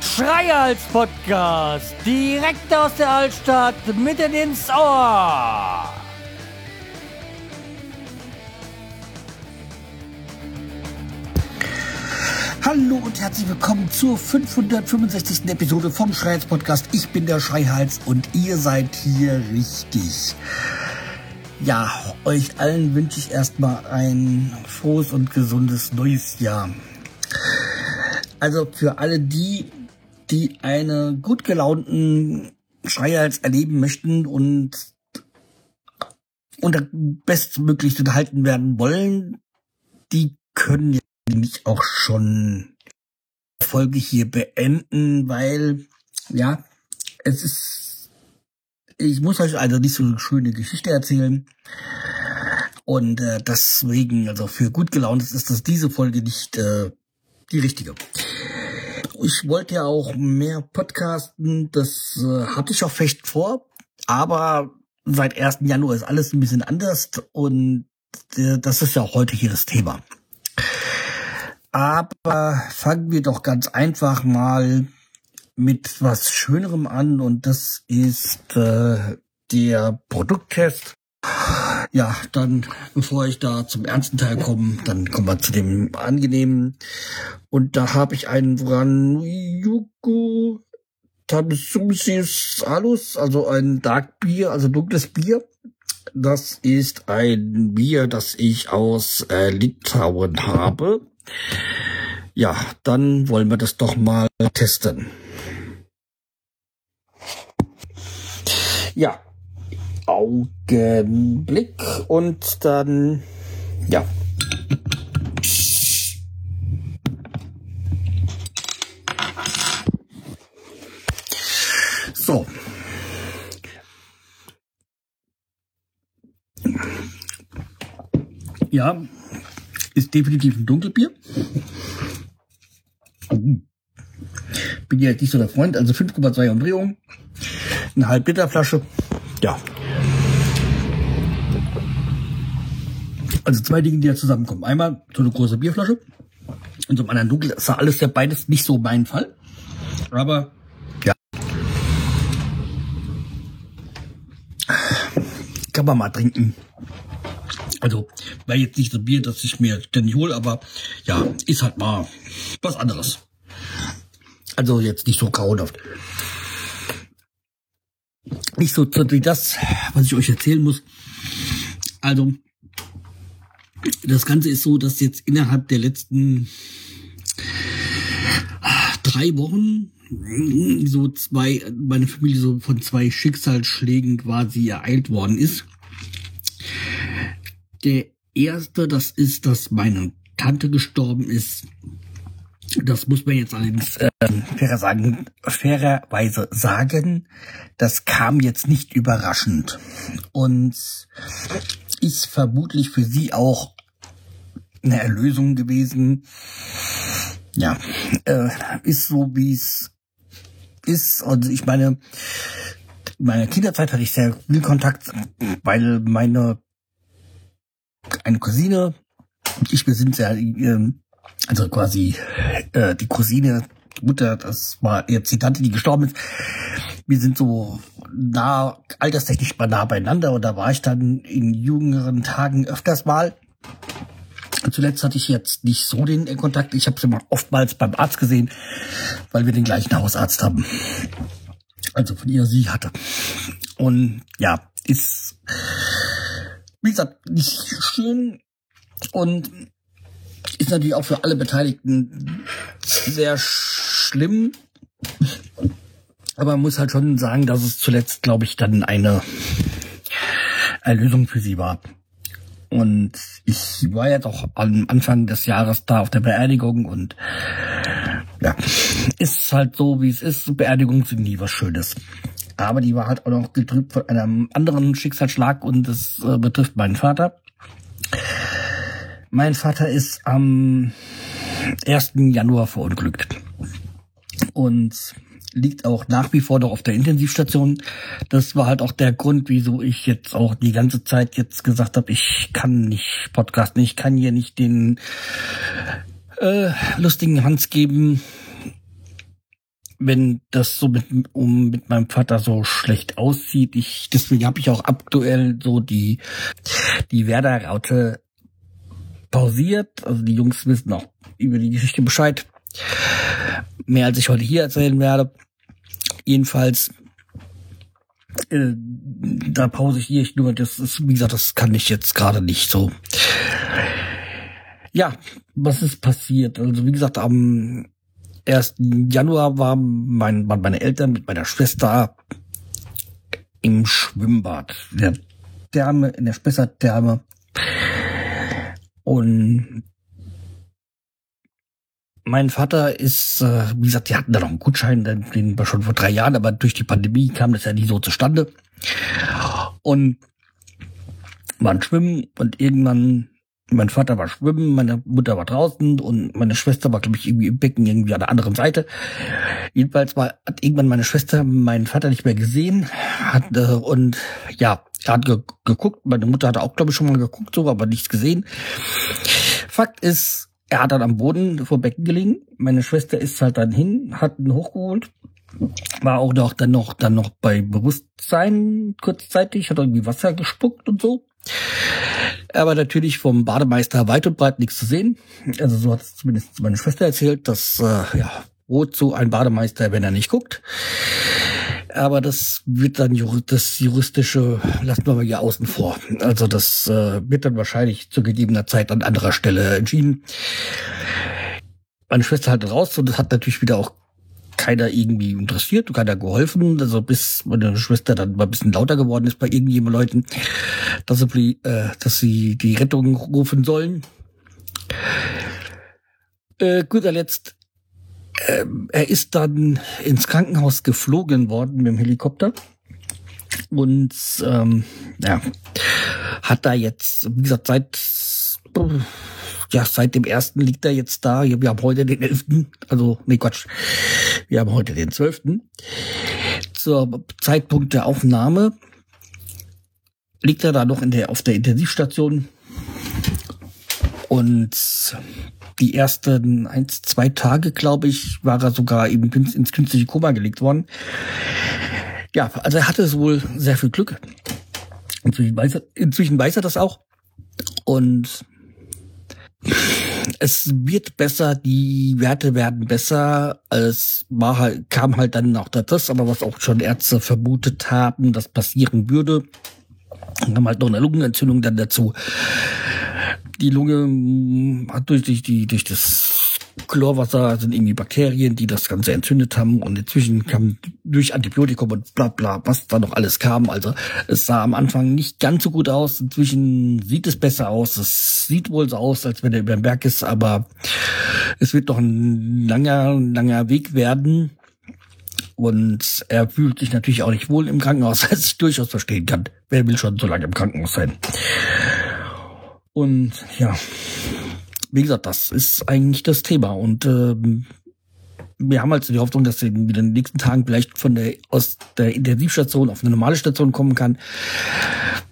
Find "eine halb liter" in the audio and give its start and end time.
137.96-138.48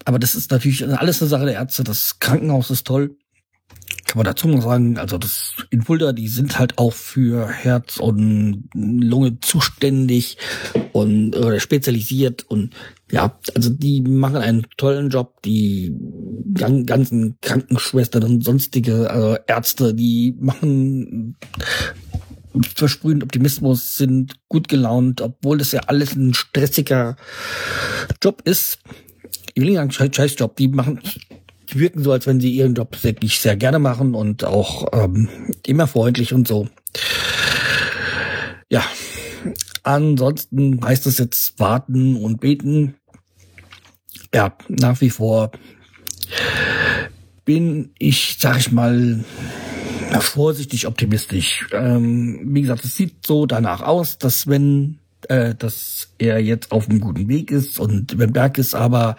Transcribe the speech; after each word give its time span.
Aber 0.04 0.19
das 0.19 0.35
ist 0.35 0.50
natürlich 0.50 0.85
alles 0.99 1.23
eine 1.23 1.28
Sache 1.28 1.45
der 1.45 1.54
Ärzte. 1.54 1.85
Das 1.85 2.19
Krankenhaus 2.19 2.71
ist 2.71 2.87
toll 2.87 3.16
kann 4.12 4.19
man 4.19 4.26
dazu 4.26 4.47
noch 4.47 4.61
sagen, 4.61 4.99
also 4.99 5.16
das 5.16 5.54
in 5.71 5.81
Fulda, 5.81 6.12
die 6.12 6.28
sind 6.28 6.59
halt 6.59 6.76
auch 6.76 6.92
für 6.92 7.49
Herz 7.49 7.97
und 7.97 8.69
Lunge 8.75 9.40
zuständig 9.40 10.37
und 10.92 11.35
oder 11.35 11.59
spezialisiert 11.61 12.45
und 12.47 12.75
ja, 13.11 13.38
also 13.54 13.71
die 13.71 14.02
machen 14.02 14.37
einen 14.37 14.66
tollen 14.76 15.09
Job, 15.09 15.40
die 15.47 15.97
ganzen 16.52 17.38
Krankenschwestern 17.40 18.25
und 18.25 18.45
sonstige 18.45 19.09
also 19.09 19.38
Ärzte, 19.47 19.95
die 19.95 20.37
machen 20.38 21.38
versprühen 22.76 23.23
Optimismus, 23.23 23.97
sind 23.97 24.35
gut 24.50 24.69
gelaunt, 24.69 25.23
obwohl 25.23 25.57
das 25.57 25.73
ja 25.73 25.81
alles 25.87 26.14
ein 26.14 26.35
stressiger 26.35 27.16
Job 28.23 28.42
ist. 28.45 28.78
Ich 29.54 29.62
will 29.62 29.71
nicht 29.71 29.95
sagen, 29.95 30.12
scheiß 30.12 30.35
Job, 30.38 30.54
die 30.57 30.69
machen 30.69 31.00
wirken 31.79 32.02
so, 32.02 32.12
als 32.12 32.26
wenn 32.26 32.41
sie 32.41 32.50
ihren 32.50 32.75
Job 32.75 32.97
wirklich 33.02 33.41
sehr 33.41 33.57
gerne 33.57 33.79
machen 33.79 34.14
und 34.14 34.45
auch 34.45 34.87
ähm, 34.93 35.29
immer 35.67 35.87
freundlich 35.87 36.33
und 36.33 36.49
so. 36.49 36.69
Ja, 38.69 38.85
ansonsten 39.83 40.81
heißt 40.85 41.07
es 41.07 41.19
jetzt 41.19 41.59
warten 41.59 42.17
und 42.17 42.41
beten. 42.41 42.95
Ja, 44.35 44.57
nach 44.69 45.00
wie 45.00 45.11
vor 45.11 45.50
bin 47.45 47.91
ich, 47.99 48.37
sag 48.38 48.59
ich 48.59 48.73
mal, 48.73 49.25
vorsichtig 50.21 50.87
optimistisch. 50.87 51.67
Ähm, 51.73 52.41
wie 52.45 52.62
gesagt, 52.62 52.85
es 52.85 52.97
sieht 52.97 53.26
so 53.26 53.47
danach 53.47 53.83
aus, 53.83 54.19
dass 54.19 54.47
wenn 54.47 54.99
äh, 55.29 55.55
dass 55.55 56.09
er 56.19 56.41
jetzt 56.41 56.73
auf 56.73 56.88
einem 56.88 57.00
guten 57.00 57.29
Weg 57.29 57.50
ist 57.50 57.79
und 57.79 58.19
den 58.19 58.33
Berg 58.33 58.59
ist, 58.59 58.75
aber 58.75 59.17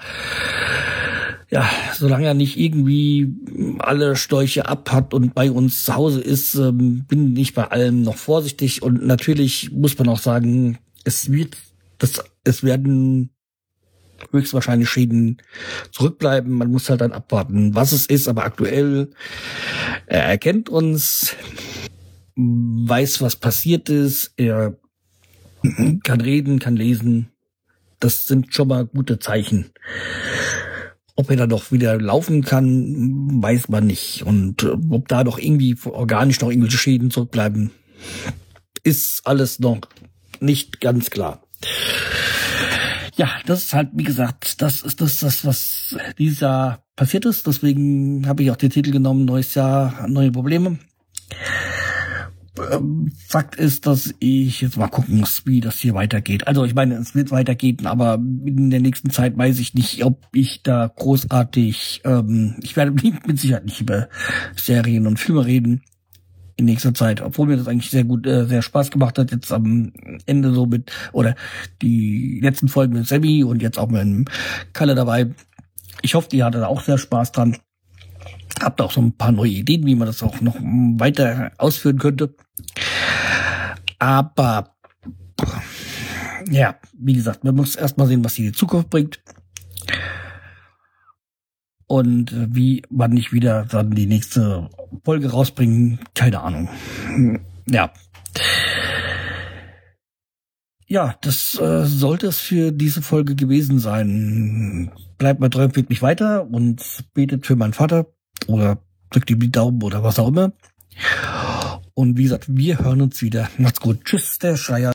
ja, 1.53 1.69
solange 1.93 2.25
er 2.25 2.33
nicht 2.33 2.57
irgendwie 2.57 3.31
alle 3.77 4.15
Steuche 4.15 4.67
ab 4.67 4.91
hat 4.91 5.13
und 5.13 5.35
bei 5.35 5.51
uns 5.51 5.85
zu 5.85 5.93
Hause 5.93 6.19
ist, 6.19 6.55
ähm, 6.55 7.05
bin 7.07 7.37
ich 7.37 7.53
bei 7.53 7.69
allem 7.69 8.01
noch 8.01 8.17
vorsichtig. 8.17 8.81
Und 8.81 9.05
natürlich 9.05 9.71
muss 9.71 9.95
man 9.99 10.09
auch 10.09 10.17
sagen, 10.17 10.79
es 11.03 11.31
wird, 11.31 11.57
das, 11.99 12.23
es 12.43 12.63
werden 12.63 13.29
höchstwahrscheinlich 14.31 14.89
Schäden 14.89 15.43
zurückbleiben. 15.91 16.51
Man 16.51 16.71
muss 16.71 16.89
halt 16.89 17.01
dann 17.01 17.11
abwarten, 17.11 17.75
was 17.75 17.91
es 17.91 18.07
ist. 18.07 18.27
Aber 18.27 18.45
aktuell, 18.45 19.11
er 20.07 20.23
erkennt 20.23 20.69
uns, 20.69 21.35
weiß, 22.35 23.21
was 23.21 23.35
passiert 23.35 23.89
ist. 23.89 24.33
Er 24.37 24.75
kann 26.03 26.19
reden, 26.19 26.57
kann 26.57 26.75
lesen. 26.75 27.29
Das 27.99 28.25
sind 28.25 28.55
schon 28.55 28.69
mal 28.69 28.87
gute 28.87 29.19
Zeichen. 29.19 29.71
Ob 31.15 31.29
er 31.29 31.35
da 31.35 31.47
doch 31.47 31.71
wieder 31.71 31.99
laufen 31.99 32.43
kann, 32.43 33.41
weiß 33.41 33.69
man 33.69 33.85
nicht. 33.85 34.23
Und 34.25 34.63
äh, 34.63 34.75
ob 34.89 35.07
da 35.07 35.23
doch 35.23 35.37
irgendwie 35.37 35.75
organisch 35.85 36.41
noch 36.41 36.49
irgendwelche 36.49 36.77
Schäden 36.77 37.11
zurückbleiben, 37.11 37.71
ist 38.83 39.21
alles 39.25 39.59
noch 39.59 39.81
nicht 40.39 40.81
ganz 40.81 41.09
klar. 41.09 41.43
Ja, 43.15 43.29
das 43.45 43.65
ist 43.65 43.73
halt, 43.73 43.89
wie 43.93 44.03
gesagt, 44.03 44.61
das 44.61 44.81
ist 44.81 44.99
das, 44.99 45.17
das 45.19 45.45
was 45.45 45.95
dieses 46.17 46.39
Jahr 46.39 46.83
passiert 46.95 47.25
ist. 47.25 47.45
Deswegen 47.45 48.27
habe 48.27 48.43
ich 48.43 48.51
auch 48.51 48.55
den 48.55 48.71
Titel 48.71 48.91
genommen, 48.91 49.25
neues 49.25 49.53
Jahr, 49.53 50.07
neue 50.07 50.31
Probleme. 50.31 50.79
Ähm, 52.71 53.11
Fakt 53.27 53.55
ist, 53.55 53.87
dass 53.87 54.13
ich 54.19 54.61
jetzt 54.61 54.77
mal 54.77 54.87
gucken 54.87 55.19
muss, 55.19 55.45
wie 55.45 55.59
das 55.59 55.79
hier 55.79 55.95
weitergeht. 55.95 56.47
Also 56.47 56.65
ich 56.65 56.75
meine, 56.75 56.95
es 56.95 57.15
wird 57.15 57.31
weitergehen, 57.31 57.85
aber 57.87 58.15
in 58.15 58.69
der 58.69 58.79
nächsten 58.79 59.09
Zeit 59.09 59.37
weiß 59.37 59.59
ich 59.59 59.73
nicht, 59.73 60.05
ob 60.05 60.27
ich 60.33 60.61
da 60.61 60.91
großartig, 60.95 62.01
ähm, 62.05 62.55
ich 62.61 62.75
werde 62.75 62.91
mit 63.25 63.39
Sicherheit 63.39 63.65
nicht 63.65 63.81
über 63.81 64.07
Serien 64.55 65.07
und 65.07 65.19
Filme 65.19 65.45
reden 65.45 65.81
in 66.55 66.65
nächster 66.65 66.93
Zeit, 66.93 67.21
obwohl 67.21 67.47
mir 67.47 67.57
das 67.57 67.67
eigentlich 67.67 67.89
sehr 67.89 68.03
gut, 68.03 68.27
äh, 68.27 68.45
sehr 68.45 68.61
Spaß 68.61 68.91
gemacht 68.91 69.17
hat, 69.17 69.31
jetzt 69.31 69.51
am 69.51 69.91
Ende 70.27 70.53
so 70.53 70.67
mit, 70.67 70.91
oder 71.11 71.35
die 71.81 72.39
letzten 72.41 72.67
Folgen 72.67 72.93
mit 72.93 73.07
Sammy 73.07 73.43
und 73.43 73.61
jetzt 73.63 73.79
auch 73.79 73.89
mit 73.89 74.29
Kalle 74.73 74.93
dabei. 74.93 75.31
Ich 76.03 76.13
hoffe, 76.13 76.29
die 76.29 76.43
hatte 76.43 76.67
auch 76.67 76.81
sehr 76.81 76.99
Spaß 76.99 77.31
dran. 77.31 77.57
Habt 78.61 78.81
auch 78.81 78.91
so 78.91 79.01
ein 79.01 79.13
paar 79.13 79.31
neue 79.31 79.51
Ideen, 79.51 79.85
wie 79.85 79.95
man 79.95 80.07
das 80.07 80.23
auch 80.23 80.39
noch 80.41 80.55
weiter 80.55 81.51
ausführen 81.57 81.97
könnte. 81.97 82.35
Aber 83.99 84.75
ja, 86.49 86.75
wie 86.97 87.13
gesagt, 87.13 87.43
man 87.43 87.55
muss 87.55 87.75
erstmal 87.75 88.07
sehen, 88.07 88.23
was 88.23 88.35
die 88.35 88.51
Zukunft 88.51 88.89
bringt. 88.89 89.21
Und 91.87 92.31
äh, 92.31 92.47
wie 92.49 92.81
wann 92.89 93.11
nicht 93.11 93.33
wieder 93.33 93.65
dann 93.65 93.91
die 93.91 94.07
nächste 94.07 94.69
Folge 95.03 95.31
rausbringen, 95.31 95.99
keine 96.15 96.41
Ahnung. 96.41 96.69
Ja. 97.67 97.91
Ja, 100.87 101.15
das 101.21 101.59
äh, 101.59 101.85
sollte 101.85 102.27
es 102.27 102.39
für 102.39 102.71
diese 102.71 103.01
Folge 103.01 103.35
gewesen 103.35 103.79
sein. 103.79 104.91
Bleibt 105.17 105.39
mal 105.39 105.49
treu, 105.49 105.67
mich 105.89 106.01
weiter 106.01 106.47
und 106.49 107.03
betet 107.13 107.45
für 107.45 107.55
meinen 107.55 107.73
Vater 107.73 108.07
oder 108.47 108.77
drückt 109.09 109.29
ihm 109.29 109.39
die 109.39 109.51
Daumen 109.51 109.81
oder 109.81 110.03
was 110.03 110.19
auch 110.19 110.27
immer. 110.27 110.51
Und 111.93 112.17
wie 112.17 112.23
gesagt, 112.23 112.45
wir 112.47 112.79
hören 112.79 113.01
uns 113.01 113.21
wieder. 113.21 113.49
Macht's 113.57 113.79
gut. 113.79 114.03
Tschüss, 114.05 114.39
der 114.39 114.57
Schreier. 114.57 114.93